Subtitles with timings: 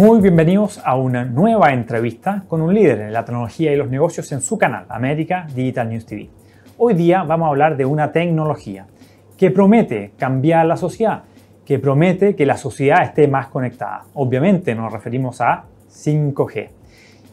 [0.00, 4.32] Muy bienvenidos a una nueva entrevista con un líder en la tecnología y los negocios
[4.32, 6.30] en su canal, América Digital News TV.
[6.78, 8.86] Hoy día vamos a hablar de una tecnología
[9.36, 11.24] que promete cambiar la sociedad,
[11.66, 14.04] que promete que la sociedad esté más conectada.
[14.14, 16.70] Obviamente nos referimos a 5G.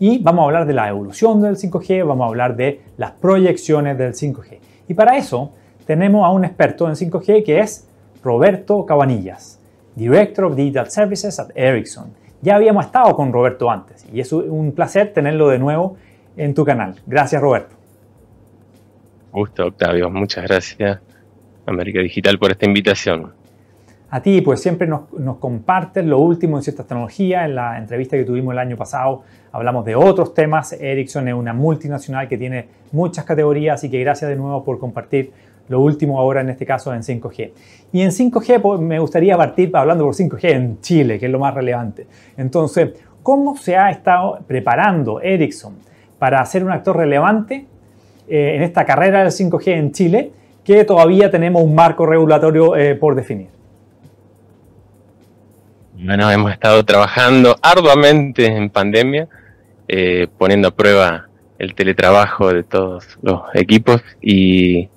[0.01, 3.97] Y vamos a hablar de la evolución del 5G, vamos a hablar de las proyecciones
[3.97, 4.59] del 5G.
[4.89, 5.53] Y para eso
[5.85, 7.87] tenemos a un experto en 5G que es
[8.21, 9.57] Roberto Cabanillas,
[9.95, 14.71] Director of Digital Services at Ericsson ya habíamos estado con Roberto antes y es un
[14.73, 15.97] placer tenerlo de nuevo
[16.35, 16.95] en tu canal.
[17.05, 17.75] Gracias, Roberto.
[19.31, 20.09] Gusto, Octavio.
[20.09, 20.99] Muchas gracias,
[21.65, 23.33] América Digital, por esta invitación.
[24.09, 25.01] A ti, pues siempre nos,
[25.39, 27.45] compartes lo último en ciertas tecnologías.
[27.45, 30.71] En la entrevista que tuvimos el año pasado hablamos de otros temas.
[30.73, 35.33] Ericsson es una multinacional que tiene muchas categorías, así que gracias de nuevo por compartir
[35.69, 37.51] lo último ahora en este caso en 5G.
[37.91, 41.39] Y en 5G pues, me gustaría partir hablando por 5G en Chile, que es lo
[41.39, 42.07] más relevante.
[42.37, 42.91] Entonces,
[43.23, 45.75] ¿cómo se ha estado preparando Ericsson
[46.19, 47.65] para ser un actor relevante
[48.27, 50.31] eh, en esta carrera del 5G en Chile,
[50.63, 53.47] que todavía tenemos un marco regulatorio eh, por definir?
[55.99, 59.27] Bueno, hemos estado trabajando arduamente en pandemia,
[59.87, 64.89] eh, poniendo a prueba el teletrabajo de todos los equipos y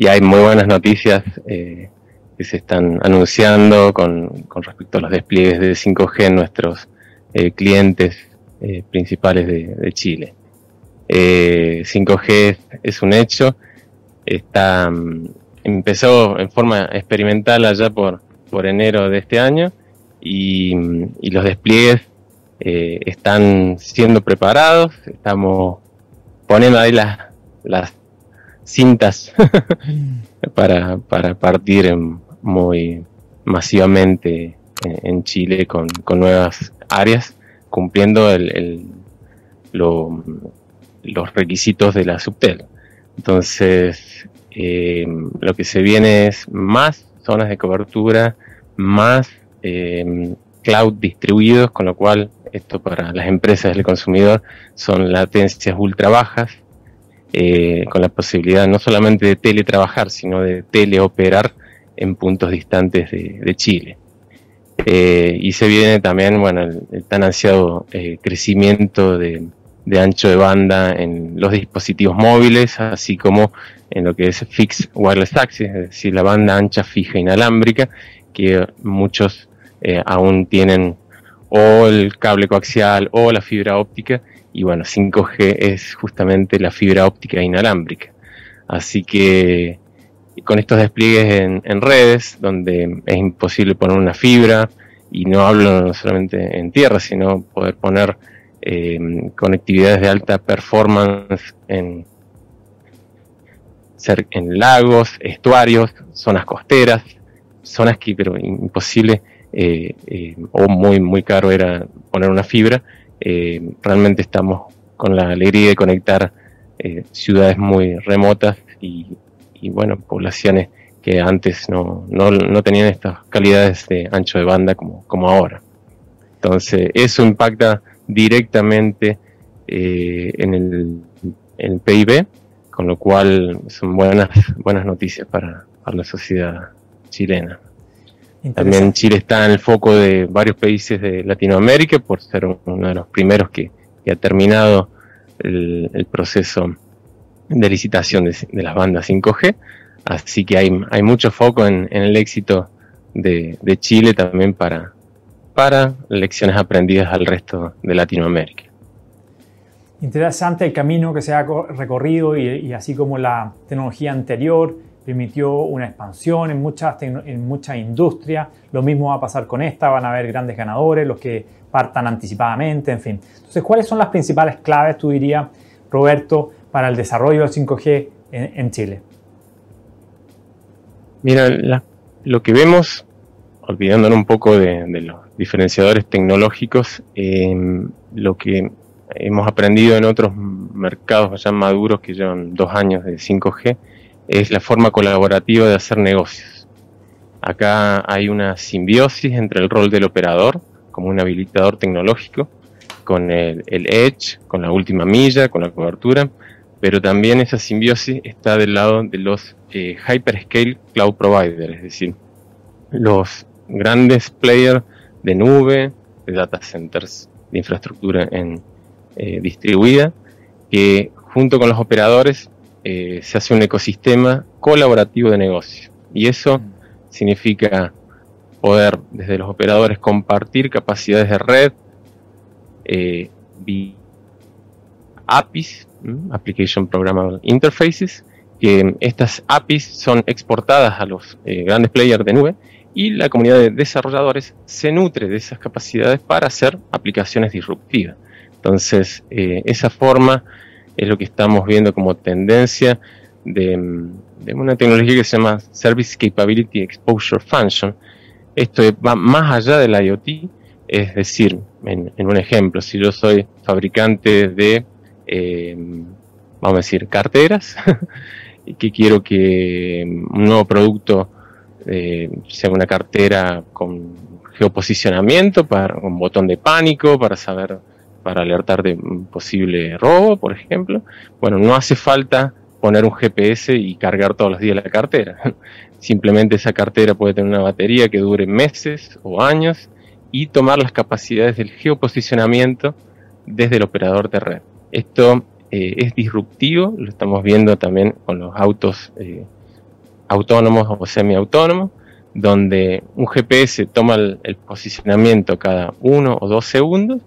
[0.00, 1.90] y hay muy buenas noticias eh,
[2.38, 6.88] que se están anunciando con, respecto a los despliegues de 5G en nuestros
[7.34, 8.16] eh, clientes
[8.62, 10.32] eh, principales de, Chile.
[11.06, 13.56] 5G es, un hecho,
[14.24, 15.28] está, mm,
[15.64, 19.70] empezó en forma experimental allá por, por enero de este año
[20.18, 22.00] y, mm, los despliegues
[22.58, 25.78] están siendo preparados, estamos
[26.46, 27.92] poniendo ahí las
[28.64, 29.32] cintas
[30.54, 31.94] para, para, partir
[32.42, 33.04] muy
[33.44, 37.34] masivamente en, Chile con, nuevas áreas,
[37.68, 38.86] cumpliendo el,
[39.72, 42.64] los requisitos de la Subtel.
[43.16, 45.06] Entonces, eh,
[45.40, 48.36] lo que se viene es más zonas de cobertura,
[48.76, 49.28] más
[49.62, 54.42] eh, cloud distribuidos, con lo cual esto para las empresas del consumidor
[54.74, 56.50] son latencias ultra bajas,
[57.32, 61.52] eh, con la posibilidad no solamente de teletrabajar, sino de teleoperar
[61.96, 63.96] en puntos distantes de, Chile.
[64.84, 69.46] Eh, y se viene también, bueno, el, tan ansiado eh, crecimiento de,
[70.00, 73.52] ancho de banda en los dispositivos móviles, así como
[73.90, 77.88] en lo que es Fixed Wireless Access, es decir, la banda ancha fija inalámbrica,
[78.32, 79.48] que muchos
[80.04, 80.96] aún tienen
[81.48, 87.06] o el cable coaxial o la fibra óptica y bueno, 5G es justamente la fibra
[87.06, 88.12] óptica inalámbrica.
[88.66, 89.78] Así que
[90.44, 94.70] con estos despliegues en, redes, donde es imposible poner una fibra,
[95.12, 98.16] y no hablo solamente en tierra, sino poder poner
[98.60, 102.06] em, conectividades de alta performance en,
[104.30, 107.02] en lagos, estuarios, zonas costeras,
[107.62, 109.22] zonas que pero imposible
[109.52, 112.82] eh, eh, o muy muy caro era poner una fibra
[113.20, 116.32] eh, realmente estamos con la alegría de conectar
[116.78, 119.06] eh, ciudades muy remotas y,
[119.70, 120.68] bueno, poblaciones
[121.02, 122.06] que antes no,
[122.62, 125.60] tenían estas calidades de ancho de banda como, como ahora.
[126.34, 129.18] Entonces, eso impacta directamente
[129.66, 130.54] eh, en,
[131.58, 132.26] el, PIB,
[132.70, 136.70] con lo cual son buenas, buenas noticias para la sociedad
[137.10, 137.58] chilena.
[138.54, 142.94] También Chile está en el foco de varios países de Latinoamérica por ser uno de
[142.94, 143.70] los primeros que,
[144.10, 144.88] ha terminado
[145.38, 146.74] el, proceso
[147.48, 149.54] de licitación de, las bandas 5G.
[150.06, 152.70] Así que hay, hay mucho foco en, el éxito
[153.12, 154.92] de, Chile también para,
[155.54, 158.64] para lecciones aprendidas al resto de Latinoamérica.
[160.00, 164.74] Interesante el camino que se ha recorrido y así como la tecnología anterior
[165.10, 168.46] permitió una expansión en muchas, en muchas industrias.
[168.70, 172.06] Lo mismo va a pasar con esta, van a haber grandes ganadores, los que partan
[172.06, 173.20] anticipadamente, en fin.
[173.38, 175.48] Entonces, ¿cuáles son las principales claves, tú dirías,
[175.90, 179.00] Roberto, para el desarrollo del 5G en, Chile?
[181.22, 181.82] Mira,
[182.22, 183.04] lo que vemos,
[183.62, 188.70] olvidándonos un poco de, los diferenciadores tecnológicos, em, lo que
[189.16, 193.76] hemos aprendido en otros mercados ya maduros que llevan dos años de 5G,
[194.30, 196.68] es la forma colaborativa de hacer negocios.
[197.42, 200.60] Acá hay una simbiosis entre el rol del operador
[200.92, 202.48] como un habilitador tecnológico,
[203.02, 206.30] con el, edge, con la última milla, con la cobertura,
[206.78, 212.14] pero también esa simbiosis está del lado de los eh, hyperscale cloud providers, es decir,
[212.92, 214.82] los grandes players
[215.24, 215.92] de nube,
[216.24, 218.62] de data centers de infraestructura en,
[219.16, 220.12] eh, distribuida,
[220.70, 222.48] que junto con los operadores
[222.84, 225.90] eh, se hace un ecosistema colaborativo de negocio.
[226.14, 226.72] Y eso mm.
[227.10, 227.92] significa
[228.60, 231.72] poder desde los operadores compartir capacidades de red,
[232.84, 233.30] eh,
[235.26, 235.86] APIs,
[236.30, 238.24] Application Programmable Interfaces,
[238.60, 242.54] que estas APIs son exportadas a los eh, grandes players de nube
[242.94, 248.16] y la comunidad de desarrolladores se nutre de esas capacidades para hacer aplicaciones disruptivas.
[248.54, 250.44] Entonces, eh, esa forma
[250.96, 252.98] es lo que estamos viendo como tendencia
[253.44, 253.76] de,
[254.54, 257.94] una tecnología que se llama Service Capability Exposure Function.
[258.54, 260.50] Esto va más allá del IoT,
[260.88, 264.84] es decir, en, un ejemplo, si yo soy fabricante de,
[265.26, 265.74] eh,
[266.60, 267.76] vamos a decir, carteras,
[268.66, 271.28] y que quiero que un nuevo producto
[271.86, 274.14] eh, sea una cartera con
[274.54, 277.78] geoposicionamiento, para un botón de pánico, para saber,
[278.22, 281.02] para alertar de un posible robo, por ejemplo.
[281.40, 285.54] Bueno, no hace falta poner un GPS y cargar todos los días la cartera.
[285.98, 289.90] Simplemente esa cartera puede tener una batería que dure meses o años
[290.32, 292.94] y tomar las capacidades del geoposicionamiento
[293.46, 294.62] desde el operador de red.
[294.92, 299.44] Esto eh, es disruptivo, lo estamos viendo también con los autos eh,
[300.28, 301.90] autónomos o semiautónomos,
[302.34, 307.20] donde un GPS toma el, posicionamiento cada uno o dos segundos,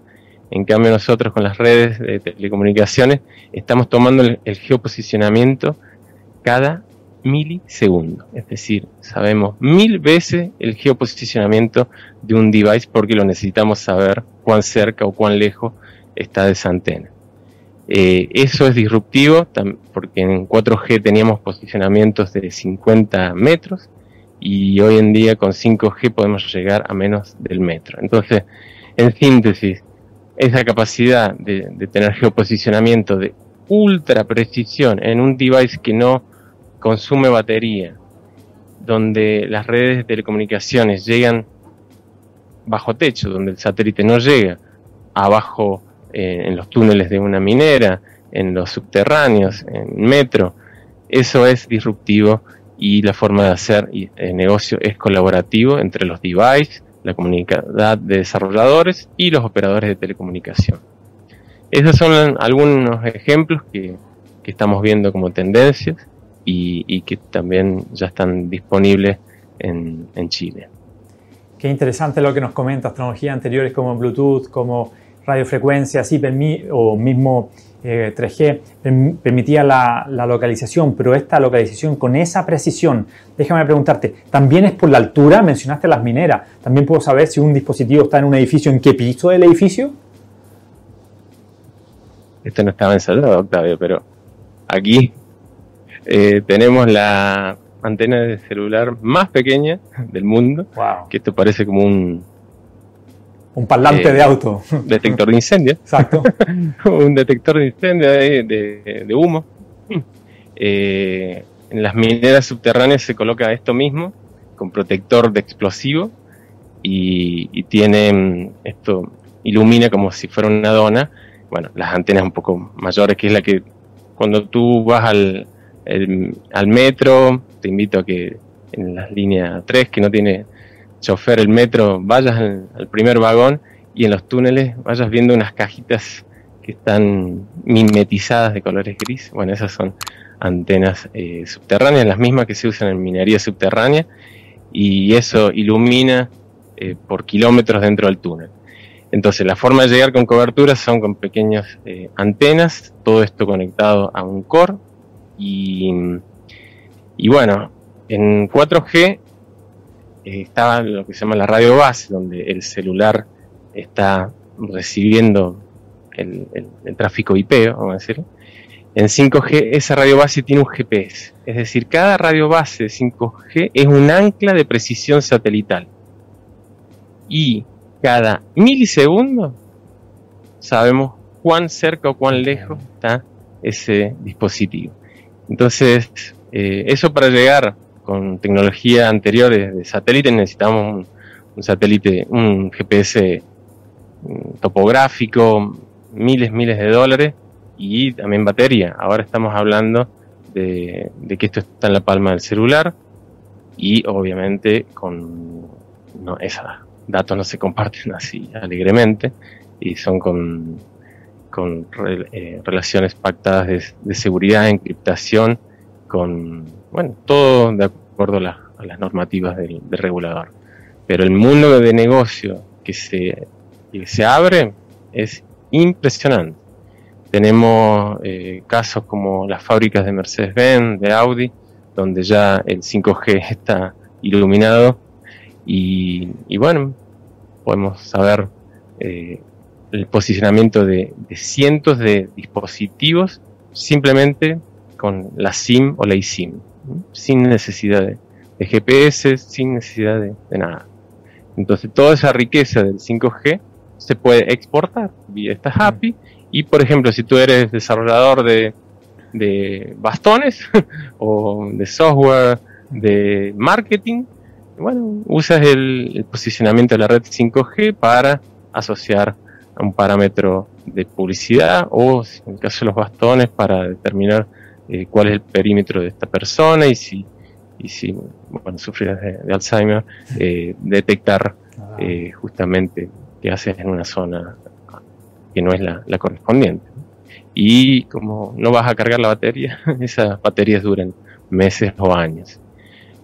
[0.50, 3.20] en cambio nosotros con las redes de telecomunicaciones
[3.52, 5.76] estamos tomando el geoposicionamiento
[6.42, 6.82] cada
[7.24, 8.26] milisegundo.
[8.34, 11.88] Es decir, sabemos mil veces el geoposicionamiento
[12.22, 15.72] de un device porque lo necesitamos saber cuán cerca o cuán lejos
[16.14, 17.10] está de esa antena.
[17.88, 19.46] Eh, eso es disruptivo
[19.92, 23.90] porque en 4G teníamos posicionamientos de 50 metros
[24.40, 27.98] y hoy en día con 5G podemos llegar a menos del metro.
[28.00, 28.44] Entonces,
[28.96, 29.82] en síntesis,
[30.36, 33.34] esa capacidad de, tener geoposicionamiento de
[33.68, 36.22] ultra precisión en un device que no
[36.78, 37.94] consume batería,
[38.84, 41.46] donde las redes de telecomunicaciones llegan
[42.66, 44.58] bajo techo, donde el satélite no llega,
[45.14, 45.82] abajo
[46.12, 48.00] eh, en los túneles de una minera,
[48.32, 50.54] en los subterráneos, en metro,
[51.08, 52.42] eso es disruptivo
[52.76, 58.18] y la forma de hacer el negocio es colaborativo entre los devices, la comunidad de
[58.18, 60.80] desarrolladores y los operadores de telecomunicación.
[61.70, 63.96] Esos son algunos ejemplos que,
[64.42, 65.96] que estamos viendo como tendencias
[66.44, 69.18] y, que también ya están disponibles
[69.58, 70.68] en, Chile.
[71.58, 74.92] Qué interesante lo que nos comentas, tecnologías anteriores como Bluetooth, como
[75.26, 76.20] radiofrecuencia, así
[76.70, 77.50] o mismo
[77.84, 83.06] 3G, eh, permitía la, la, localización, pero esta localización con esa precisión,
[83.36, 85.42] déjame preguntarte, ¿también es por la altura?
[85.42, 88.94] Mencionaste las mineras, ¿también puedo saber si un dispositivo está en un edificio, en qué
[88.94, 89.92] piso del edificio?
[92.42, 94.02] Esto no estaba ensayado, Octavio, pero
[94.68, 95.12] aquí
[96.06, 99.78] eh, tenemos la antena de celular más pequeña
[100.10, 100.66] del mundo,
[101.08, 102.22] que esto parece como un...
[103.54, 104.62] Un parlante de eh, auto.
[104.84, 105.72] Detector de incendio.
[105.74, 106.22] Exacto.
[106.86, 109.44] un detector de incendio de, humo.
[110.56, 114.12] Eh, en las mineras subterráneas se coloca esto mismo,
[114.56, 116.10] con protector de explosivo,
[116.82, 119.10] y, y tiene mm, esto
[119.44, 121.10] ilumina como si fuera una dona.
[121.50, 123.62] Bueno, las antenas un poco mayores, que es la que
[124.16, 125.46] cuando tú vas al,
[126.52, 128.36] al metro, te invito a que
[128.72, 130.46] en la línea 3, que no tiene
[131.04, 133.60] chofer el metro, vayas al, primer vagón
[133.94, 136.24] y en los túneles vayas viendo unas cajitas
[136.62, 139.30] que están mimetizadas de colores gris.
[139.32, 139.94] Bueno, esas son
[140.40, 144.06] antenas eh, subterráneas, las mismas que se usan en minería subterránea,
[144.72, 146.30] y eso ilumina
[146.76, 148.48] eh, por kilómetros dentro del túnel.
[149.12, 154.10] Entonces, la forma de llegar con cobertura son con pequeñas eh, antenas, todo esto conectado
[154.12, 154.74] a un core
[155.38, 155.92] y,
[157.28, 157.70] bueno,
[158.08, 159.20] en 4G eh,
[160.24, 163.26] estaba lo que se llama la radio base, donde el celular
[163.74, 165.60] está recibiendo
[166.16, 166.46] el,
[166.96, 168.22] tráfico IP, vamos a decir.
[168.94, 173.70] En 5G esa radio base tiene un GPS, es decir, cada radio base de 5G
[173.74, 175.88] es un ancla de precisión satelital.
[177.28, 177.64] Y
[178.00, 179.54] cada milisegundo
[180.60, 183.24] sabemos cuán cerca o cuán lejos está
[183.62, 184.92] ese dispositivo.
[185.48, 191.06] Entonces, eh, eso para llegar con tecnología anterior de satélite necesitamos
[191.56, 193.42] un, satélite, un GPS
[194.22, 195.76] mm, topográfico,
[196.12, 197.34] miles, miles de dólares
[197.76, 198.94] y también batería.
[198.98, 200.08] Ahora estamos hablando
[200.52, 202.94] de, que esto está en la palma del celular
[203.76, 205.66] y obviamente con
[206.40, 209.32] esa datos no se comparten así alegremente
[209.80, 210.78] y son con,
[211.50, 211.86] con
[212.32, 215.58] eh, relaciones pactadas de, seguridad, encriptación,
[216.14, 220.52] con, bueno, todo de acuerdo a, las normativas del, regulador.
[221.08, 223.48] Pero el mundo de negocio que se,
[223.90, 224.72] que se abre
[225.12, 225.42] es
[225.72, 226.56] impresionante.
[227.32, 231.50] Tenemos eh, casos como las fábricas de Mercedes-Benz, de Audi,
[231.96, 233.92] donde ya el 5G está
[234.22, 234.96] iluminado
[235.66, 236.94] y, bueno,
[237.64, 238.46] podemos saber
[239.00, 239.40] eh,
[239.90, 243.40] el posicionamiento de, cientos de dispositivos
[243.72, 244.60] simplemente
[245.04, 246.60] con la SIM o la eSIM,
[247.12, 248.16] sin necesidad de,
[248.58, 250.86] GPS, sin necesidad de, nada.
[251.58, 253.60] Entonces toda esa riqueza del 5G
[253.98, 256.14] se puede exportar vía esta API
[256.50, 258.72] y por ejemplo si tú eres desarrollador de,
[259.34, 260.60] de bastones
[261.18, 262.58] o de software
[262.88, 264.24] de marketing,
[264.78, 268.40] bueno, usas el, posicionamiento de la red 5G para
[268.72, 269.34] asociar
[269.76, 274.46] a un parámetro de publicidad o, en el caso de los bastones, para determinar
[274.88, 277.24] eh, cuál es el perímetro de esta persona y si,
[277.78, 278.14] y si
[278.50, 280.04] bueno, sufrirás de, Alzheimer,
[280.38, 281.96] eh, detectar ah.
[281.98, 283.08] eh, justamente
[283.40, 284.56] qué haces en una zona
[285.54, 286.84] que no es la, la, correspondiente.
[287.54, 291.14] Y como no vas a cargar la batería, esas baterías duran
[291.50, 292.60] meses o años.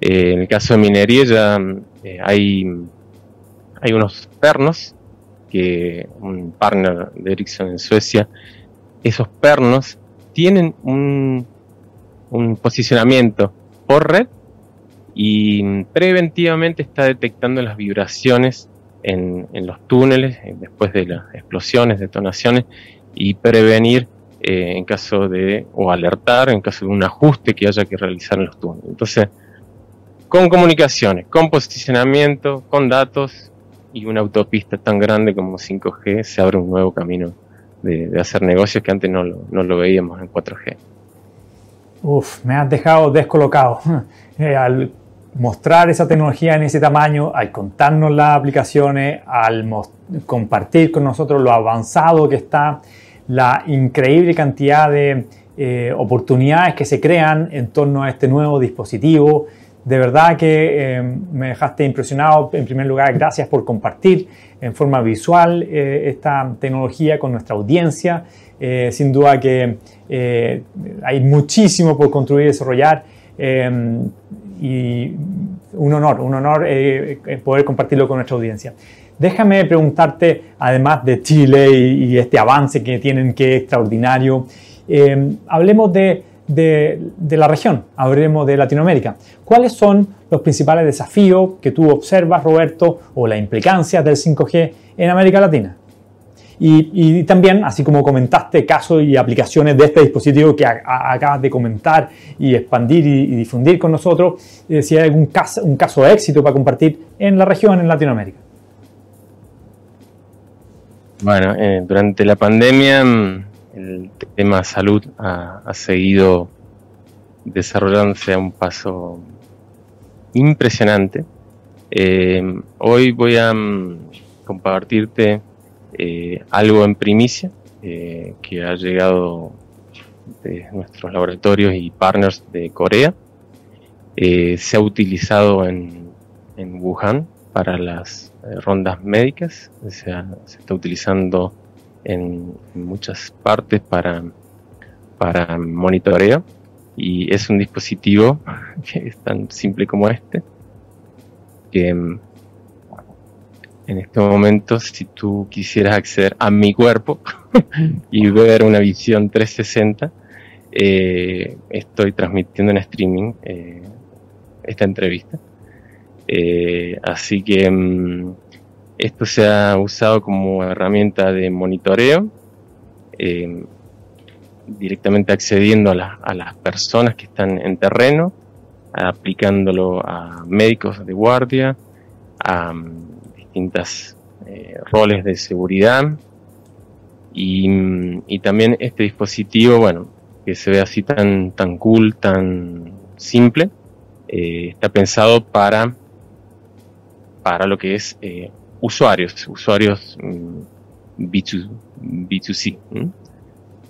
[0.01, 1.59] Eh, en el caso de minería ya
[2.03, 2.65] eh, hay,
[3.83, 4.95] hay unos pernos
[5.51, 8.29] que un partner de Ericsson en Suecia,
[9.03, 9.99] esos pernos
[10.33, 11.47] tienen un,
[12.63, 13.53] posicionamiento
[13.87, 14.29] por red
[15.15, 18.69] y preventivamente está detectando las vibraciones
[19.03, 22.67] en, los túneles eh, después de las explosiones, detonaciones
[23.15, 24.07] y prevenir
[24.43, 28.47] en caso de, o alertar en caso de un ajuste que haya que realizar en
[28.47, 28.89] los túneles.
[28.89, 29.29] Entonces,
[30.29, 33.51] con comunicaciones, con posicionamiento, con datos
[33.93, 37.33] y una autopista tan grande como 5G, se abre un nuevo camino
[37.83, 40.77] de, hacer negocios que antes no lo, veíamos en 4G.
[42.03, 43.81] Uf, me has dejado descolocado.
[44.39, 44.91] Eh, al
[45.35, 49.69] mostrar esa tecnología en ese tamaño, al contarnos las aplicaciones, al
[50.25, 52.81] compartir con nosotros lo avanzado que está,
[53.29, 59.47] la increíble cantidad de eh, oportunidades que se crean en torno a este nuevo dispositivo,
[59.91, 62.51] de verdad que eh, me dejaste impresionado.
[62.53, 64.29] En primer lugar, gracias por compartir
[64.61, 68.23] en forma visual eh, esta tecnología con nuestra audiencia.
[68.61, 69.79] Eh, sin duda que
[71.03, 73.03] hay muchísimo por construir y desarrollar.
[74.61, 75.13] y
[75.73, 76.67] un honor, un honor
[77.43, 78.75] poder compartirlo con nuestra audiencia.
[79.19, 84.47] Déjame preguntarte, además de Chile y, y este avance que tienen que es extraordinario,
[85.49, 89.17] hablemos de de, la región, hablemos de Latinoamérica.
[89.45, 95.11] ¿Cuáles son los principales desafíos que tú observas, Roberto, o la implicancia del 5G en
[95.11, 95.77] América Latina?
[96.63, 102.11] Y, también, así como comentaste, casos y aplicaciones de este dispositivo que acabas de comentar
[102.39, 106.43] y expandir y, difundir con nosotros, eh, si hay algún caso, un caso de éxito
[106.43, 108.39] para compartir en la región, en Latinoamérica.
[111.23, 116.49] Bueno, eh, durante la pandemia mm, el tema salud ha, seguido
[117.45, 119.21] desarrollándose a un paso
[120.35, 121.25] impresionante.
[121.91, 122.43] Eh,
[122.79, 123.99] hoy voy a mm,
[124.45, 125.41] compartirte
[125.99, 127.51] eh, algo en primicia
[127.83, 129.53] eh, que ha llegado
[130.43, 133.15] de nuestros laboratorios y partners de Corea.
[134.17, 136.11] se ha utilizado en,
[136.57, 138.33] en Wuhan para las
[138.65, 141.53] rondas médicas, o sea, se está utilizando
[142.05, 144.25] en, muchas partes para,
[145.19, 146.45] para monitoreo.
[146.97, 148.41] Y es un dispositivo
[148.85, 150.43] que es tan simple como este
[151.71, 152.21] que mm,
[153.87, 157.21] en este momento si tú quisieras acceder a mi cuerpo
[158.11, 160.13] y ver una visión 360
[160.73, 163.83] eh, estoy transmitiendo en streaming eh,
[164.63, 165.39] esta entrevista.
[166.29, 168.35] Eh, así que mm,
[169.01, 172.29] esto se ha usado como herramienta de monitoreo,
[173.19, 173.65] eh,
[174.67, 178.33] directamente accediendo a, las personas que están en terreno,
[178.93, 181.77] aplicándolo a médicos de guardia,
[182.45, 184.17] a distintos distintas
[184.47, 186.05] eh, roles de seguridad.
[187.33, 190.09] Y, también este dispositivo, bueno,
[190.45, 193.71] que se ve así tan, tan cool, tan simple,
[194.29, 195.95] eh, está pensado para,
[197.43, 198.19] para lo que es
[198.81, 200.17] usuarios, usuarios
[201.19, 201.69] B2,
[202.01, 202.79] mm, B2C,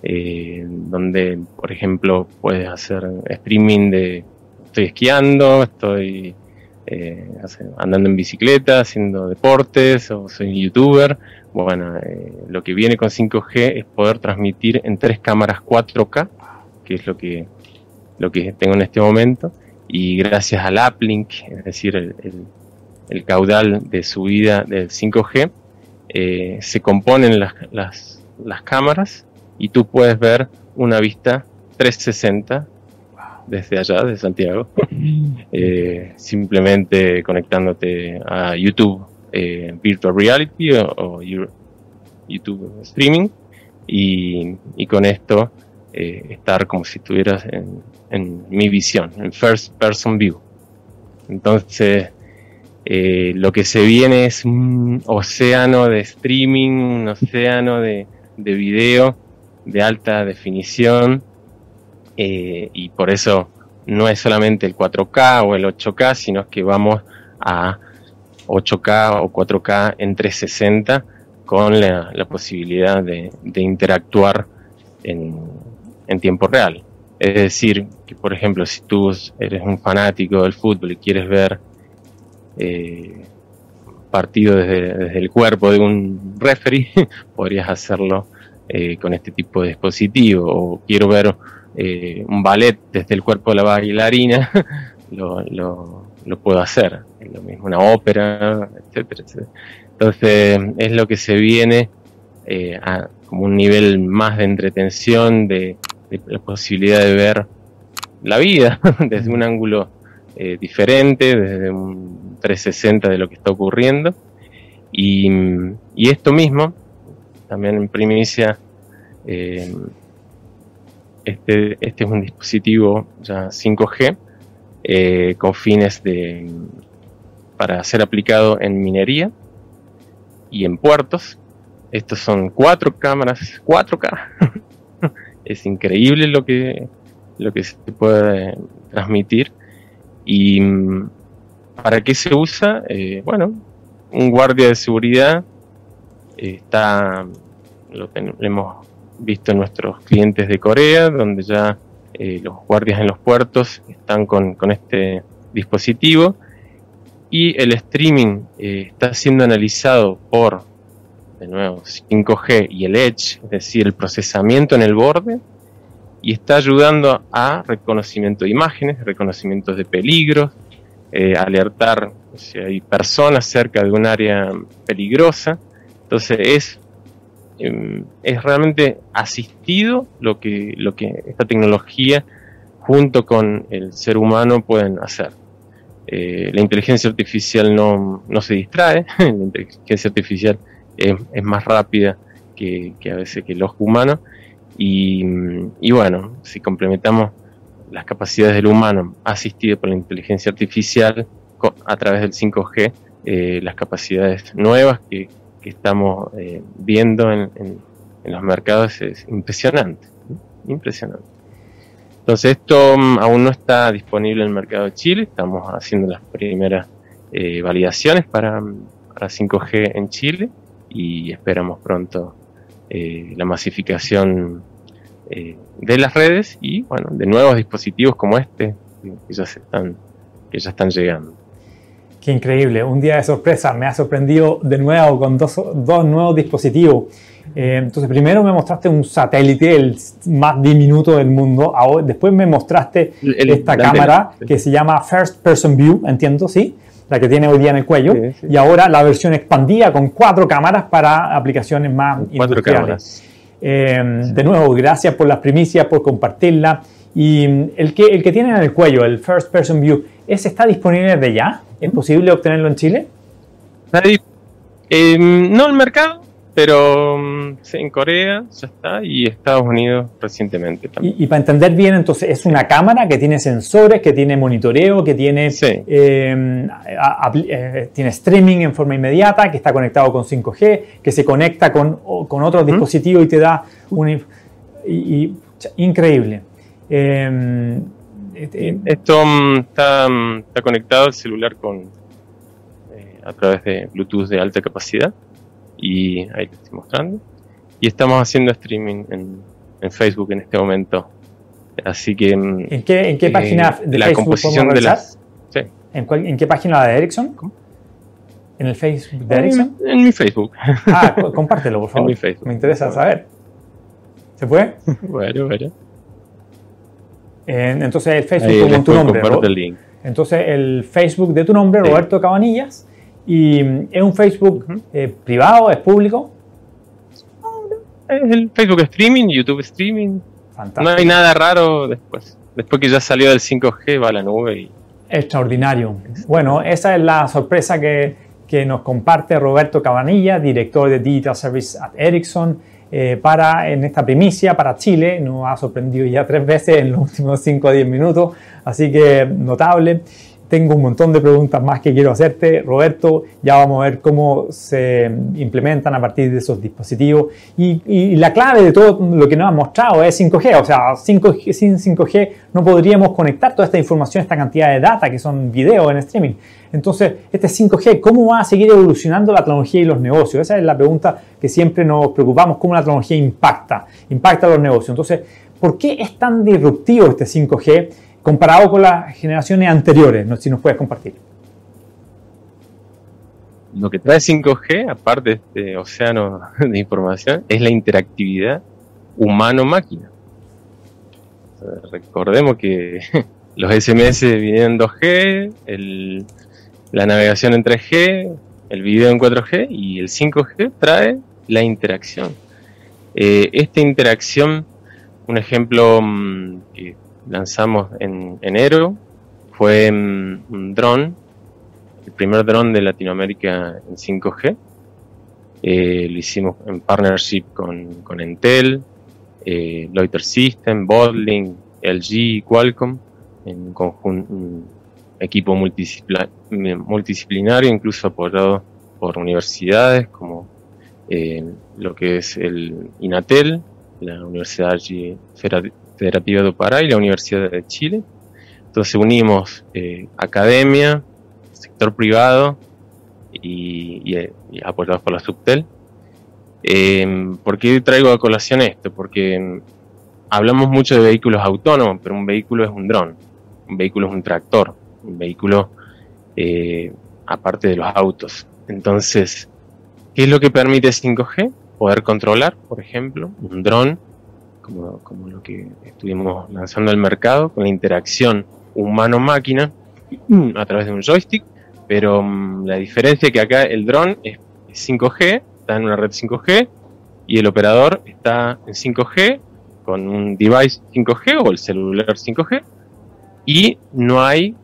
[0.03, 4.23] eh, donde, por ejemplo, puedes hacer streaming de
[4.65, 6.33] estoy esquiando, estoy
[6.85, 7.29] eh,
[7.77, 11.17] andando en bicicleta, haciendo deportes o soy youtuber.
[11.53, 16.29] Bueno, eh, lo que viene con 5G es poder transmitir en tres cámaras 4K,
[16.85, 17.45] que es lo que,
[18.17, 19.51] lo que tengo en este momento.
[19.87, 22.15] Y gracias al uplink, es decir, el,
[23.25, 25.51] caudal de subida del 5G,
[26.09, 29.25] eh, se componen las, las, las cámaras
[29.57, 31.45] y tú puedes ver una vista
[31.77, 32.67] 360
[33.47, 34.67] desde allá, de Santiago,
[35.51, 41.21] eh, simplemente conectándote a YouTube eh, Virtual Reality o,
[42.27, 43.29] YouTube Streaming
[43.87, 44.55] y,
[44.87, 45.51] con esto
[45.91, 50.39] estar como si estuvieras en, en, mi visión, en First Person View.
[51.27, 52.11] Entonces,
[53.35, 58.05] lo que se viene es un océano de streaming, un océano de,
[58.37, 59.15] de video
[59.65, 61.23] de alta definición
[62.17, 63.49] eh, y por eso
[63.85, 67.01] no es solamente el 4K o el 8K, sino que vamos
[67.39, 67.79] a
[68.47, 71.05] 8K o 4K en 360
[71.45, 74.45] con la, posibilidad de, interactuar
[75.03, 75.39] en,
[76.19, 76.83] tiempo real.
[77.19, 81.59] Es decir, que por ejemplo, si tú eres un fanático del fútbol y quieres ver
[82.57, 83.23] eh,
[84.11, 86.91] partido desde, el cuerpo de un referee,
[87.35, 88.27] podrías hacerlo
[88.67, 90.45] eh, con este tipo de dispositivo.
[90.45, 91.33] O quiero ver
[91.75, 94.51] eh, un ballet desde el cuerpo de la bailarina,
[95.11, 96.99] lo, lo, puedo hacer.
[97.33, 99.23] lo mismo una ópera, etcétera,
[99.93, 101.89] Entonces es lo que se viene
[102.45, 105.77] eh, a como un nivel más de entretención, de,
[106.25, 107.45] la posibilidad de ver
[108.21, 109.89] la vida desde un ángulo
[110.59, 114.13] diferente, desde un 360 de lo que está ocurriendo.
[114.91, 115.29] Y,
[115.95, 116.73] esto mismo
[117.47, 118.57] también en primicia,
[119.25, 119.73] eh,
[121.23, 124.17] este, este es un dispositivo ya 5G
[124.83, 126.49] eh, con fines de
[127.57, 129.31] para ser aplicado en minería
[130.49, 131.37] y en puertos.
[131.91, 135.11] Estos son cuatro cámaras, 4K.
[135.45, 136.87] es increíble lo que,
[137.37, 138.57] lo que se puede
[138.89, 139.51] transmitir.
[140.25, 140.59] ¿Y
[141.81, 142.83] para qué se usa?
[142.87, 143.53] Eh, bueno,
[144.11, 145.43] un guardia de seguridad
[146.37, 147.25] está
[147.91, 148.87] lo, hemos
[149.19, 151.77] visto en nuestros clientes de Corea, donde ya
[152.13, 156.35] eh, los guardias en los puertos están con, este dispositivo
[157.29, 160.63] y el streaming eh, está siendo analizado por,
[161.39, 165.39] de nuevo, 5G y el Edge, es decir, el procesamiento en el borde,
[166.21, 170.51] y está ayudando a reconocimiento de imágenes, reconocimiento de peligros,
[171.11, 174.49] eh, alertar si hay personas cerca de un área
[174.85, 175.59] peligrosa.
[176.03, 176.81] Entonces es
[177.63, 182.25] Em, es realmente asistido lo que, lo que esta tecnología
[182.79, 185.29] junto con el ser humano pueden hacer.
[186.07, 190.57] Eh, la inteligencia artificial no, se distrae, la inteligencia artificial
[190.97, 192.17] es, más rápida
[192.55, 194.19] que, a veces que los humanos
[194.75, 197.29] y, bueno, si complementamos
[197.91, 201.27] las capacidades del humano asistido por la inteligencia artificial
[201.85, 202.91] a través del 5G,
[203.25, 205.29] eh, las capacidades nuevas que,
[205.63, 207.77] estamos eh, viendo en,
[208.23, 210.07] los mercados es impresionante,
[210.67, 211.23] impresionante.
[212.19, 216.21] Entonces esto mm, aún no está disponible en el mercado de Chile, estamos haciendo las
[216.21, 216.87] primeras
[217.31, 218.59] eh, validaciones para,
[219.13, 220.49] para, 5G en Chile
[220.89, 222.35] y esperamos pronto
[222.93, 224.63] la masificación
[225.79, 229.95] de las redes y bueno, de nuevos dispositivos como este que ya, se están,
[230.51, 231.33] que ya están llegando.
[232.19, 236.35] Qué increíble, un día de sorpresa, me ha sorprendido de nuevo con dos, dos nuevos
[236.35, 237.05] dispositivos.
[237.55, 241.75] Eh, entonces, primero me mostraste un satélite, el más diminuto del mundo.
[241.75, 246.75] Ahora, después me mostraste esta cámara que se llama First Person View, entiendo, ¿sí?
[247.09, 248.13] La que tiene hoy día en el cuello.
[248.47, 253.23] Y ahora la versión expandida con cuatro cámaras para aplicaciones más cuatro Cámaras.
[253.61, 254.01] Eh,
[254.33, 256.81] de nuevo, gracias por las primicias, por compartirla.
[257.13, 257.43] Y
[257.75, 261.17] el que, el que tiene en el cuello, el First Person View, ¿ese está disponible
[261.17, 261.61] de ya?
[261.79, 263.07] ¿Es posible obtenerlo en Chile?
[264.89, 266.20] Eh, no el mercado,
[266.53, 271.15] pero mm, en Corea ya está y Estados Unidos recientemente también.
[271.17, 275.13] Y, para entender bien, entonces es una cámara que tiene sensores, que tiene monitoreo, que
[275.13, 276.67] tiene, eh,
[277.47, 281.99] eh, tiene streaming en forma inmediata, que está conectado con 5G, que se conecta con,
[282.27, 284.21] con otros dispositivos y te da un...
[284.87, 285.33] Y,
[285.77, 286.41] increíble.
[288.33, 291.81] Este, Esto mm, está, mm, está, conectado al celular con
[292.95, 295.13] eh, a través de Bluetooth de alta capacidad
[295.81, 297.19] y ahí lo estoy mostrando.
[297.79, 301.09] Y estamos haciendo streaming en, Facebook en este momento.
[301.83, 302.37] Así que.
[302.37, 305.17] Mm, ¿En qué, en qué eh, página de la composición de las.
[305.93, 307.35] ¿En, qué página de Ericsson?
[308.59, 309.77] ¿En el Facebook de Ericsson?
[309.85, 310.51] En, mi Facebook.
[310.85, 312.09] Ah, compártelo, por favor.
[312.09, 312.47] En mi Facebook.
[312.47, 313.25] Me interesa saber.
[314.35, 314.75] ¿Se puede?
[315.01, 315.71] bueno, bueno.
[317.47, 319.21] entonces el Facebook con tu nombre.
[320.03, 322.87] Entonces el Facebook de tu nombre, Roberto Cabanillas.
[323.25, 323.59] ¿Y
[323.91, 325.69] es un Facebook eh, privado?
[325.69, 326.31] ¿Es público?
[328.07, 330.19] Es el Facebook Streaming, YouTube Streaming.
[330.55, 330.83] Fantástico.
[330.83, 332.37] No hay nada raro después.
[332.55, 334.71] Después que ya salió del 5G va a la nube y...
[335.09, 335.95] Extraordinario.
[336.27, 338.15] Bueno, esa es la sorpresa que,
[338.47, 342.59] que nos comparte Roberto Cabanilla, director de Digital Service at Ericsson,
[342.93, 345.21] eh, para en esta primicia para Chile.
[345.21, 349.25] Nos ha sorprendido ya tres veces en los últimos 5 a 10 minutos, así que
[349.25, 350.01] notable.
[350.51, 353.23] Tengo un montón de preguntas más que quiero hacerte, Roberto.
[353.41, 357.27] Ya vamos a ver cómo se implementan a partir de esos dispositivos.
[357.55, 360.59] Y, la clave de todo lo que nos ha mostrado es 5G.
[360.59, 365.09] O sea, 5 sin 5G no podríamos conectar toda esta información, esta cantidad de data
[365.09, 366.33] que son videos en streaming.
[366.73, 370.41] Entonces, este 5G, ¿cómo va a seguir evolucionando la tecnología y los negocios?
[370.41, 374.89] Esa es la pregunta que siempre nos preocupamos, cómo la tecnología impacta, impacta los negocios.
[374.89, 375.21] Entonces,
[375.61, 377.89] ¿por qué es tan disruptivo este 5G?
[378.21, 381.13] Comparado con las generaciones anteriores, si nos puedes compartir.
[383.73, 388.61] Lo que trae 5G, aparte de este océano de información, es la interactividad
[389.17, 390.09] humano-máquina.
[391.91, 393.01] recordemos que
[393.55, 396.25] los SMS vienen en 2G,
[396.91, 398.37] la navegación en 3G,
[398.69, 402.33] el video en 4G y el 5G trae la interacción.
[403.15, 404.65] Eh, esta interacción,
[405.27, 406.61] un ejemplo mm,
[407.29, 408.95] lanzamos en enero
[409.53, 411.15] fue un dron,
[412.05, 414.55] el primer dron de Latinoamérica en 5G.
[415.63, 418.81] Eh, lo hicimos en partnership con, con Entel,
[419.45, 422.97] eh, Loiter System, Bodling, LG, Qualcomm,
[423.45, 424.65] en un
[425.19, 428.63] equipo multidisciplinario, incluso apoyado
[428.99, 430.47] por universidades como
[431.09, 431.43] eh,
[431.77, 433.61] lo que es el INATEL,
[433.99, 434.77] la Universidad
[436.01, 438.01] Federativa de Pará y la Universidad de Chile.
[438.65, 441.03] Entonces unimos eh, academia,
[441.51, 442.57] sector privado
[443.31, 444.17] y,
[444.65, 445.63] apoyados por la Subtel.
[446.63, 448.91] Eh, ¿Por qué traigo a colación esto?
[448.91, 449.61] Porque mm,
[450.31, 453.15] hablamos mucho de vehículos autónomos, pero un vehículo es un dron,
[453.69, 455.69] un vehículo es un tractor, un vehículo
[456.35, 456.91] eh,
[457.27, 458.47] aparte de los autos.
[458.67, 459.47] Entonces,
[460.15, 461.51] ¿qué es lo que permite 5G?
[461.77, 463.99] Poder controlar, por ejemplo, un dron
[464.61, 468.45] como, lo que estuvimos lanzando al mercado, con la interacción
[468.75, 469.71] humano-máquina
[470.55, 471.43] a través de un joystick,
[471.87, 476.11] pero mm, la diferencia es que acá el dron es 5G, está en una red
[476.11, 476.67] 5G,
[477.27, 479.39] y el operador está en 5G
[479.83, 482.61] con un device 5G o el celular 5G,
[483.45, 484.55] y no hay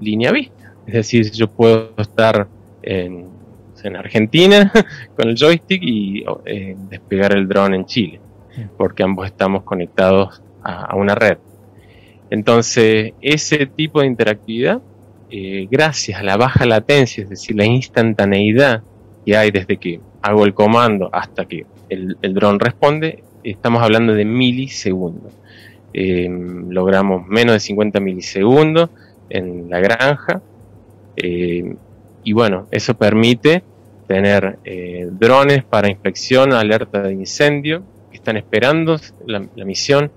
[0.00, 0.74] línea vista.
[0.86, 2.46] Es decir, yo puedo estar
[2.82, 3.32] en,
[3.98, 4.72] Argentina
[5.14, 8.18] con el joystick y eh, despegar el dron en Chile
[8.76, 11.38] porque ambos estamos conectados a, una red.
[12.30, 14.80] Entonces, ese tipo de interactividad,
[15.30, 18.82] eh, gracias a la baja latencia, es decir, la instantaneidad
[19.24, 24.24] que hay desde que hago el comando hasta que el, dron responde, estamos hablando de
[24.24, 25.32] milisegundos.
[25.92, 26.28] Eh,
[26.68, 28.90] logramos menos de 50 milisegundos
[29.28, 30.42] en la granja.
[31.16, 31.76] Eh,
[32.24, 33.62] y bueno, eso permite
[34.08, 34.58] tener
[35.12, 37.84] drones para inspección, alerta de incendio,
[38.24, 40.10] están esperando la, misión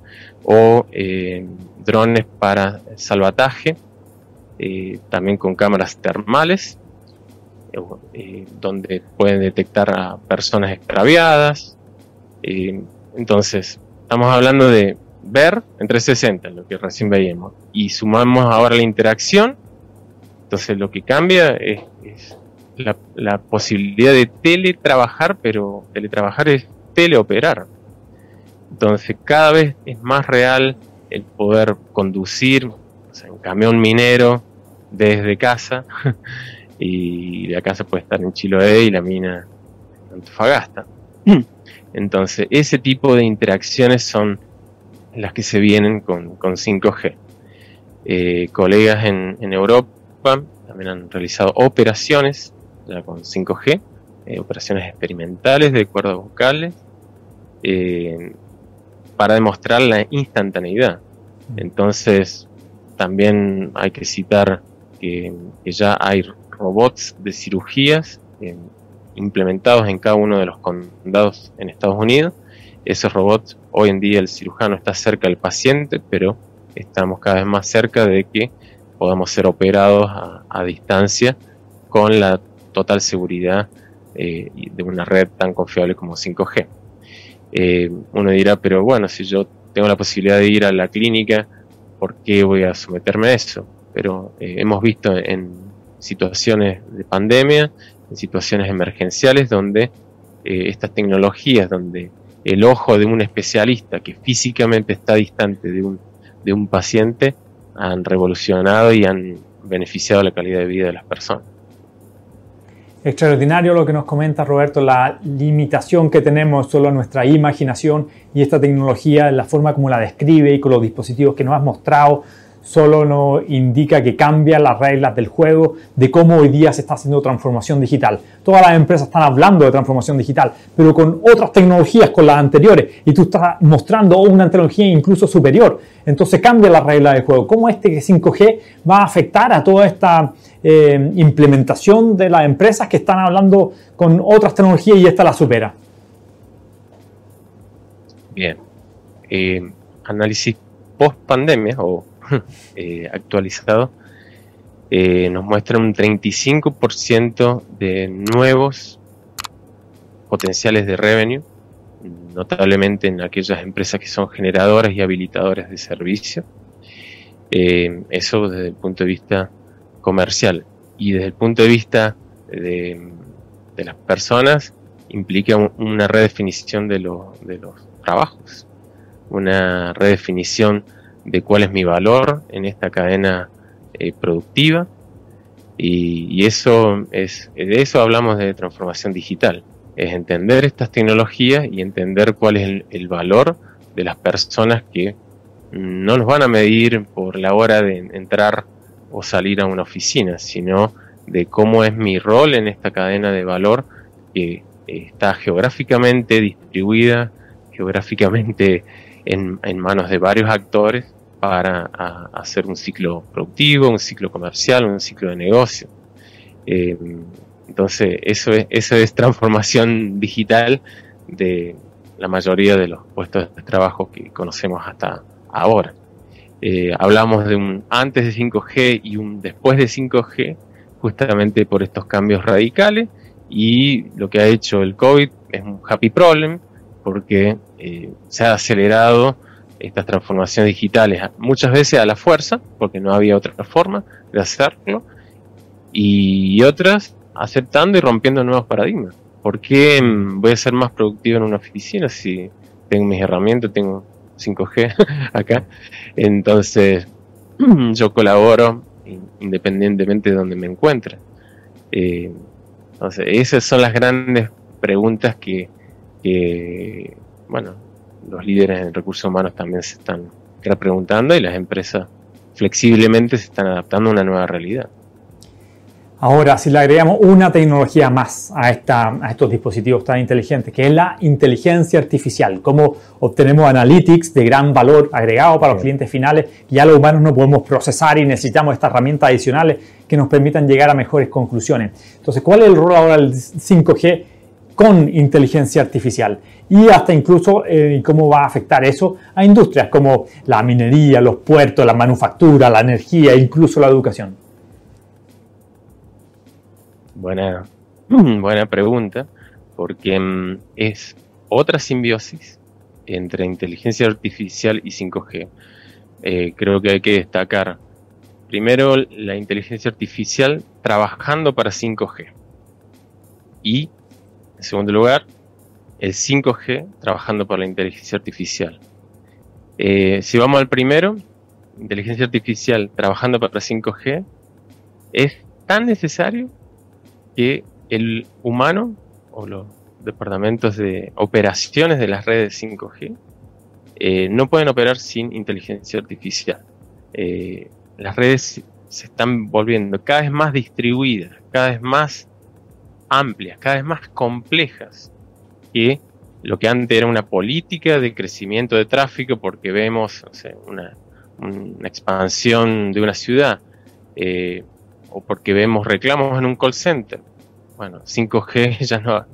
[0.46, 1.46] o eh,
[1.84, 3.76] drones para salvataje,
[4.60, 6.80] eh, también con cámaras termales,
[8.14, 11.78] eh, donde pueden detectar a personas extraviadas.
[12.42, 18.84] entonces, estamos hablando de ver en 360, lo que recién veíamos, y sumamos ahora la
[18.84, 19.58] interacción,
[20.44, 21.82] entonces lo que cambia es,
[22.78, 27.68] la, la posibilidad de teletrabajar, pero teletrabajar es teleoperar.
[28.72, 30.76] Entonces cada vez es más real
[31.10, 32.70] el poder conducir
[33.30, 34.44] un camión minero
[34.92, 35.86] desde casa
[36.80, 39.48] y la casa puede estar en Chiloé y la mina
[40.08, 40.86] en Antofagasta.
[41.94, 44.40] Entonces ese tipo de interacciones son
[45.16, 47.16] las que se vienen con, 5G.
[48.06, 49.90] Eh, colegas en, Europa
[50.68, 52.54] también han realizado operaciones
[53.06, 53.82] con 5G,
[54.26, 56.74] eh, operaciones experimentales de cuerdas vocales.
[57.64, 58.34] Eh,
[59.18, 61.00] para demostrar la instantaneidad.
[61.58, 62.48] Entonces,
[62.96, 64.62] también hay que citar
[65.00, 65.34] que,
[65.66, 68.56] ya hay robots de cirugías eh,
[69.16, 72.34] implementados en cada uno de los condados en Estados Unidos.
[72.86, 76.38] Esos robots, hoy en día el cirujano está cerca del paciente, pero
[76.76, 78.52] estamos cada vez más cerca de que
[78.98, 81.38] podamos ser operados a, distancia
[81.90, 82.40] con la
[82.72, 83.68] total seguridad
[84.16, 86.68] eh, de una red tan confiable como 5G.
[87.52, 91.48] Eh, uno dirá, pero bueno, si yo tengo la posibilidad de ir a la clínica,
[92.00, 93.68] ¿por qué voy a someterme a eso?
[93.94, 95.52] Pero hemos visto en
[96.00, 97.72] situaciones de pandemia,
[98.10, 99.92] en situaciones emergenciales, donde
[100.44, 102.12] estas tecnologías, donde
[102.44, 106.00] el ojo de un especialista que físicamente está distante de un,
[106.44, 107.36] de un paciente
[107.76, 111.57] han revolucionado y han beneficiado la calidad de vida de las personas.
[113.04, 118.42] Extraordinario lo que nos comenta Roberto, la limitación que tenemos solo en nuestra imaginación y
[118.42, 122.24] esta tecnología, la forma como la describe y con los dispositivos que nos has mostrado,
[122.68, 126.96] solo nos indica que cambia las reglas del juego, de cómo hoy día se está
[126.96, 128.20] haciendo transformación digital.
[128.44, 133.02] Todas las empresas están hablando de transformación digital, pero con otras tecnologías, con las anteriores,
[133.06, 135.80] y tú estás mostrando una tecnología incluso superior.
[136.06, 137.48] Entonces cambia la regla del juego.
[137.48, 142.98] ¿Cómo este 5G va a afectar a toda esta eh, implementación de las empresas que
[142.98, 145.74] están hablando con otras tecnologías y esta la supera?
[148.36, 148.58] Bien.
[149.30, 149.72] Eh,
[150.04, 150.58] análisis
[150.98, 152.04] post pandemia o
[152.76, 153.92] eh, actualizado,
[154.90, 159.00] eh, nos muestra un 35% de nuevos
[160.30, 161.42] potenciales de revenue,
[162.34, 166.44] notablemente en aquellas empresas que son generadoras y habilitadoras de servicio.
[167.52, 169.50] Eh, eso desde el punto de vista
[170.02, 170.66] comercial
[170.98, 172.16] y desde el punto de vista
[172.50, 173.12] de,
[173.78, 174.74] las personas
[175.10, 176.96] implica una redefinición de,
[177.42, 178.68] de los trabajos,
[179.30, 180.84] una redefinición
[181.28, 183.50] de cuál es mi valor en esta cadena
[183.94, 184.88] eh, productiva.
[185.78, 189.64] Y, eso es de eso hablamos de transformación digital
[189.96, 193.58] es entender estas tecnologías y entender cuál es el, valor
[193.96, 195.16] de las personas que
[195.72, 198.66] no nos van a medir por la hora de entrar
[199.12, 200.94] o salir a una oficina, sino
[201.26, 203.86] de cómo es mi rol en esta cadena de valor
[204.36, 207.32] que está geográficamente distribuida,
[207.72, 208.84] geográficamente
[209.26, 211.06] en, en manos de varios actores
[211.50, 211.86] para
[212.34, 215.88] hacer un ciclo productivo, un ciclo comercial, un ciclo de negocio.
[216.66, 216.98] Eh,
[217.70, 220.82] entonces, eso es, eso es transformación digital
[221.26, 221.78] de
[222.18, 225.94] la mayoría de los puestos de trabajo que conocemos hasta ahora.
[226.62, 230.58] Eh, hablamos de un antes de 5G y un después de 5G,
[231.00, 233.08] justamente por estos cambios radicales,
[233.50, 236.60] y lo que ha hecho el COVID es un happy problem,
[237.06, 239.38] porque eh, se ha acelerado
[239.80, 245.04] estas transformaciones digitales, muchas veces a la fuerza, porque no había otra forma de hacerlo,
[245.92, 249.16] y otras aceptando y rompiendo nuevos paradigmas.
[249.42, 252.50] ¿Por qué mm, voy a ser más productivo en una oficina si
[252.90, 254.04] tengo mis herramientas, tengo
[254.38, 255.66] 5G acá?
[256.16, 257.08] Entonces,
[257.94, 258.84] yo colaboro
[259.40, 261.18] independientemente de donde me encuentre.
[261.92, 262.32] Eh,
[262.94, 264.50] entonces, esas son las grandes
[264.82, 265.70] preguntas que,
[266.22, 267.16] que
[267.48, 267.76] bueno,
[268.30, 270.24] los líderes en recursos humanos también se están
[270.80, 272.08] preguntando y las empresas
[272.56, 274.90] flexiblemente se están adaptando a una nueva realidad.
[276.20, 280.88] Ahora, si le agregamos una tecnología más a, esta, a estos dispositivos tan inteligentes, que
[280.88, 286.46] es la inteligencia artificial, cómo obtenemos analytics de gran valor agregado para los clientes finales,
[286.68, 289.78] que ya los humanos no podemos procesar y necesitamos estas herramientas adicionales
[290.08, 291.92] que nos permitan llegar a mejores conclusiones.
[292.16, 294.24] Entonces, ¿cuál es el rol ahora del 5G
[294.78, 300.28] con inteligencia artificial y hasta incluso eh, cómo va a afectar eso a industrias como
[300.46, 304.36] la minería, los puertos, la manufactura, la energía incluso la educación.
[307.16, 307.66] Buena,
[308.08, 309.26] buena pregunta,
[309.76, 311.16] porque mm, es
[311.50, 312.60] otra simbiosis
[313.08, 315.48] entre inteligencia artificial y 5G.
[316.22, 317.80] Eh, creo que hay que destacar
[318.48, 322.28] primero la inteligencia artificial trabajando para 5G
[323.64, 323.90] y
[324.58, 325.26] en segundo lugar,
[326.00, 328.80] el 5G trabajando por la inteligencia artificial.
[329.78, 331.16] Eh, si vamos al primero,
[331.80, 334.26] inteligencia artificial trabajando para 5G,
[335.14, 336.50] es tan necesario
[337.36, 338.96] que el humano
[339.32, 339.68] o los
[340.04, 343.16] departamentos de operaciones de las redes 5G
[344.00, 346.66] eh, no pueden operar sin inteligencia artificial.
[347.14, 352.28] Eh, las redes se están volviendo cada vez más distribuidas, cada vez más
[353.10, 355.12] amplias, cada vez más complejas
[355.74, 356.00] que
[356.44, 360.24] lo que antes era una política de crecimiento de tráfico porque vemos
[360.66, 360.94] una,
[361.84, 363.60] expansión de una ciudad
[364.16, 364.64] eh,
[365.10, 367.20] o porque vemos reclamos en un call center.
[367.76, 369.26] Bueno, 5G ya no,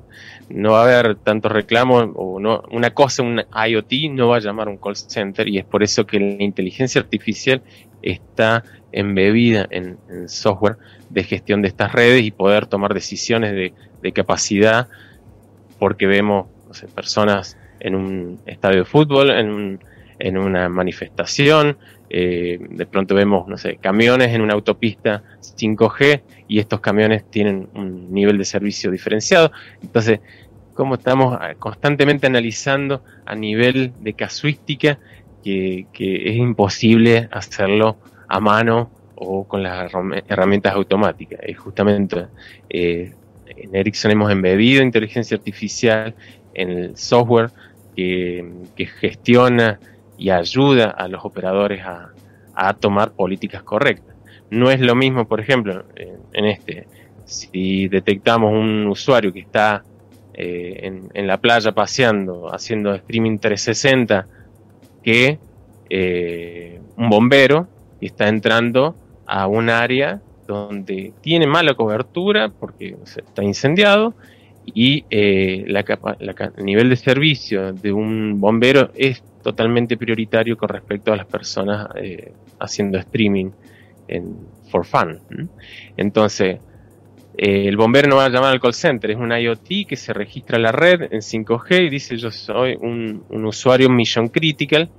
[0.49, 4.39] no va a haber tantos reclamos o no, una cosa, un IoT no va a
[4.39, 7.61] llamar un call center y es por eso que la inteligencia artificial
[8.01, 10.77] está embebida en, software
[11.09, 13.73] de gestión de estas redes y poder tomar decisiones de,
[14.11, 14.89] capacidad
[15.79, 16.47] porque vemos
[16.93, 19.79] personas en un estadio de fútbol, en,
[20.19, 21.77] en una manifestación,
[22.15, 27.69] eh, de pronto vemos, no sé, camiones en una autopista 5G y estos camiones tienen
[27.73, 29.51] un nivel de servicio diferenciado.
[29.81, 30.19] Entonces,
[30.75, 34.99] cómo estamos ah, constantemente analizando a nivel de casuística
[35.43, 37.97] que, es imposible hacerlo
[38.33, 39.91] a mano o con las
[40.27, 41.39] herramientas automáticas.
[41.47, 42.25] Y justamente
[42.67, 43.13] eh,
[43.45, 46.15] en Ericsson hemos embebido inteligencia artificial
[46.55, 47.51] en el software
[47.95, 48.43] que,
[48.99, 49.79] gestiona
[50.17, 52.09] y ayuda a los operadores a,
[52.79, 54.15] tomar políticas correctas.
[54.49, 56.87] No es lo mismo, por ejemplo, en este,
[57.25, 59.83] si detectamos un usuario que está
[60.33, 64.27] eh, en, la playa paseando, haciendo streaming 360,
[65.03, 65.39] que
[65.89, 67.67] eh, un bombero
[68.03, 74.13] que está entrando a un área donde tiene mala cobertura porque está incendiado
[74.65, 81.15] y eh, el nivel de servicio de un bombero es totalmente prioritario con respecto a
[81.15, 81.87] las personas
[82.59, 83.51] haciendo streaming
[84.09, 84.35] en,
[84.69, 85.21] for fun.
[85.95, 86.59] Entonces,
[87.37, 90.13] eh, el bombero no va a llamar al call center, es un IoT que se
[90.13, 94.89] registra en la red en 5G y dice yo soy un, usuario mission critical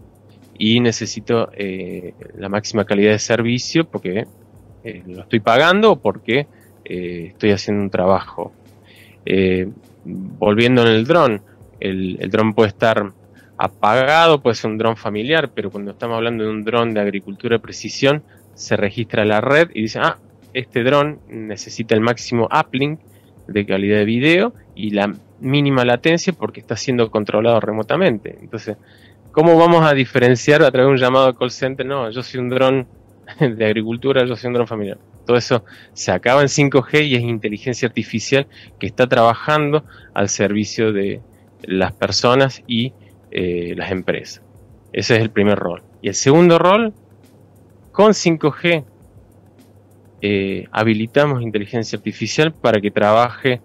[0.59, 4.27] y necesito eh, la máxima calidad de servicio porque
[4.85, 6.47] eh, lo estoy pagando o porque
[6.85, 8.53] estoy haciendo un trabajo.
[10.05, 11.40] volviendo en el dron,
[11.81, 13.11] el, el dron puede estar
[13.57, 17.57] apagado, puede ser un dron familiar, pero cuando estamos hablando de un dron de agricultura
[17.57, 18.23] de precisión,
[18.55, 20.19] se registra la red y dice, ah,
[20.53, 23.01] este dron necesita el máximo uplink
[23.47, 28.38] de calidad de video y la mínima latencia porque está siendo controlado remotamente.
[28.40, 28.77] Entonces,
[29.35, 31.85] ¿cómo vamos a diferenciar a través de un llamado de call center?
[31.85, 32.87] No, yo soy un dron
[33.40, 34.99] de agricultura, yo soy un dron familiar.
[35.27, 38.47] Todo eso se acaba en 5G y es inteligencia artificial
[38.79, 41.20] que está trabajando al servicio de
[41.62, 42.92] las personas y
[43.31, 44.42] eh, las empresas.
[44.92, 45.83] Ese es el primer rol.
[46.01, 46.92] Y el segundo rol,
[47.90, 48.85] con 5G
[50.20, 53.61] eh, habilitamos inteligencia artificial para que trabaje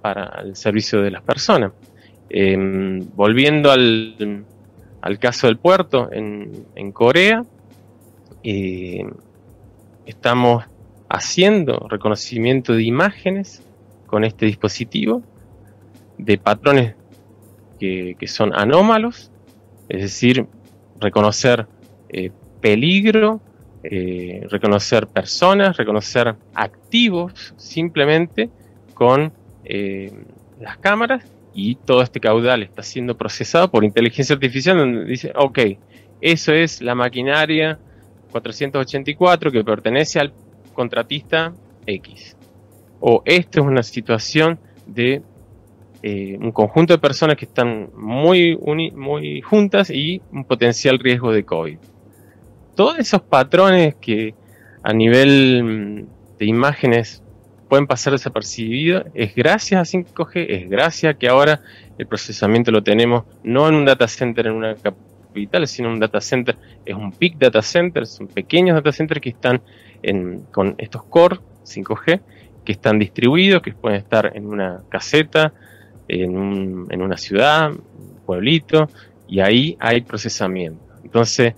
[0.00, 1.72] para el servicio de las personas.
[2.34, 4.16] Em, volviendo al,
[5.20, 7.44] caso del puerto en, Corea,
[8.42, 9.04] eh,
[10.06, 10.64] estamos
[11.10, 13.62] haciendo reconocimiento de imágenes
[14.06, 15.22] con este dispositivo
[16.16, 16.94] de patrones
[17.78, 19.30] que, son anómalos,
[19.90, 20.46] es decir,
[21.00, 21.66] reconocer
[22.08, 22.30] eh,
[22.62, 23.42] peligro,
[23.82, 28.48] eh, reconocer personas, reconocer activos simplemente
[28.94, 29.34] con
[30.60, 35.58] las cámaras y todo este caudal está siendo procesado por inteligencia artificial donde dice, ok,
[36.20, 37.78] eso es la maquinaria
[38.30, 40.32] 484 que pertenece al
[40.72, 41.52] contratista
[41.86, 42.36] X.
[43.00, 45.22] O esto es una situación de
[46.02, 51.44] eh, un conjunto de personas que están muy, muy juntas y un potencial riesgo de
[51.44, 51.78] COVID
[52.74, 54.34] todos esos patrones que
[54.82, 57.21] a nivel mm, de imágenes
[57.72, 61.62] pueden pasar desapercibidos, es gracias a 5G, es gracias a que ahora
[61.96, 66.00] el procesamiento lo tenemos no en un data center en una capital, sino en un
[66.00, 66.54] data center,
[66.84, 69.62] es un big data center, son pequeños data centers que están
[70.50, 72.20] con estos core 5G,
[72.62, 75.54] que están distribuidos, que pueden estar en una caseta,
[76.08, 78.90] en, una ciudad, un pueblito,
[79.26, 80.78] y ahí hay procesamiento.
[81.02, 81.54] Entonces,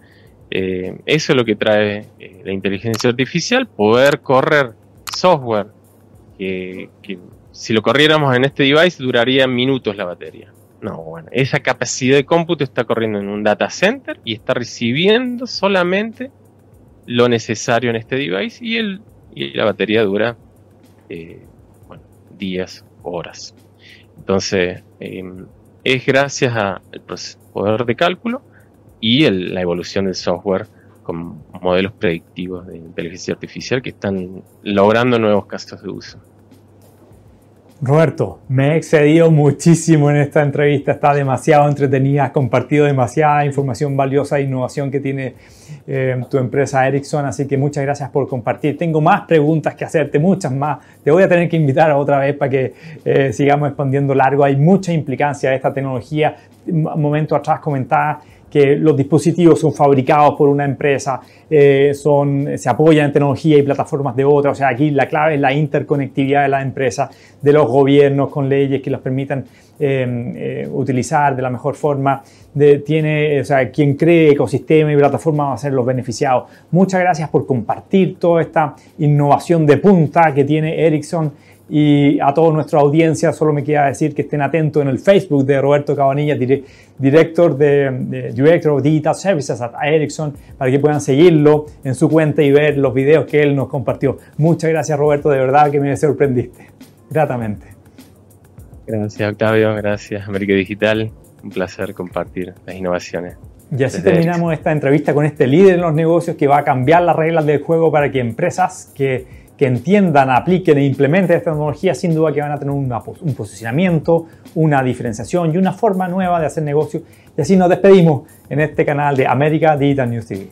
[0.49, 4.75] eh, eso es lo que trae eh, la inteligencia artificial, poder correr
[5.13, 5.74] software
[6.39, 6.91] que,
[7.53, 10.53] si lo corriéramos en este device duraría minutos la batería.
[10.81, 15.47] No, bueno, esa capacidad de cómputo está corriendo en un data center y está recibiendo
[15.47, 16.31] solamente
[17.07, 19.01] lo necesario en este device y, el,
[19.35, 20.37] y la batería dura
[21.09, 21.43] eh,
[22.37, 23.55] días, horas.
[24.17, 26.81] Entonces, es gracias al
[27.53, 28.43] poder de cálculo
[29.01, 30.67] y la evolución del software
[31.05, 36.19] con modelos predictivos de inteligencia artificial que están logrando nuevos casos de uso.
[37.83, 43.95] Roberto, me he excedido muchísimo en esta entrevista, está demasiado entretenida, has compartido demasiada información
[43.95, 45.35] valiosa e innovación que tiene
[45.87, 48.79] eh, tu empresa Ericsson, así que muchas gracias por compartir.
[48.79, 50.79] Tengo más preguntas que hacerte, muchas más.
[51.03, 52.73] Te voy a tener que invitar otra vez para que
[53.05, 54.45] eh, sigamos expandiendo largo.
[54.45, 56.37] Hay mucha implicancia de esta tecnología.
[56.67, 58.21] Un momento atrás comentaba
[58.55, 63.63] que los dispositivos son fabricados por una empresa, eh, son, se apoyan en tecnología y
[63.63, 64.53] plataformas de otra.
[64.53, 67.11] O sea, aquí la clave es la interconectividad de las empresas,
[67.43, 69.45] de los gobiernos con leyes que los permitan
[69.79, 72.23] eh, utilizar de la mejor forma.
[72.53, 76.45] De, tiene, o sea, quien cree ecosistema y plataforma va a ser los beneficiados.
[76.71, 81.33] Muchas gracias por compartir toda esta innovación de punta que tiene Ericsson
[81.69, 85.47] y a toda nuestra audiencia solo me queda decir que estén atentos en el Facebook
[85.47, 91.67] de Roberto Cabanilla, director de, Director of Digital Services at Ericsson, para que puedan seguirlo
[91.83, 94.19] en su cuenta y ver los videos que él nos compartió.
[94.37, 96.67] Muchas gracias Roberto, de verdad que me sorprendiste,
[97.11, 97.74] gratamente.
[98.87, 101.11] Gracias Octavio, gracias América Digital,
[101.43, 103.37] un placer compartir las innovaciones.
[103.77, 107.03] Y así terminamos esta entrevista con este líder en los negocios que va a cambiar
[107.03, 111.95] las reglas del juego para que empresas que que entiendan, apliquen e implementen esta tecnología,
[111.95, 114.27] sin duda que van a tener un posicionamiento,
[114.57, 117.03] una diferenciación y una forma nueva de hacer negocio.
[117.37, 120.49] Y así nos despedimos en este canal de América Digital News TV.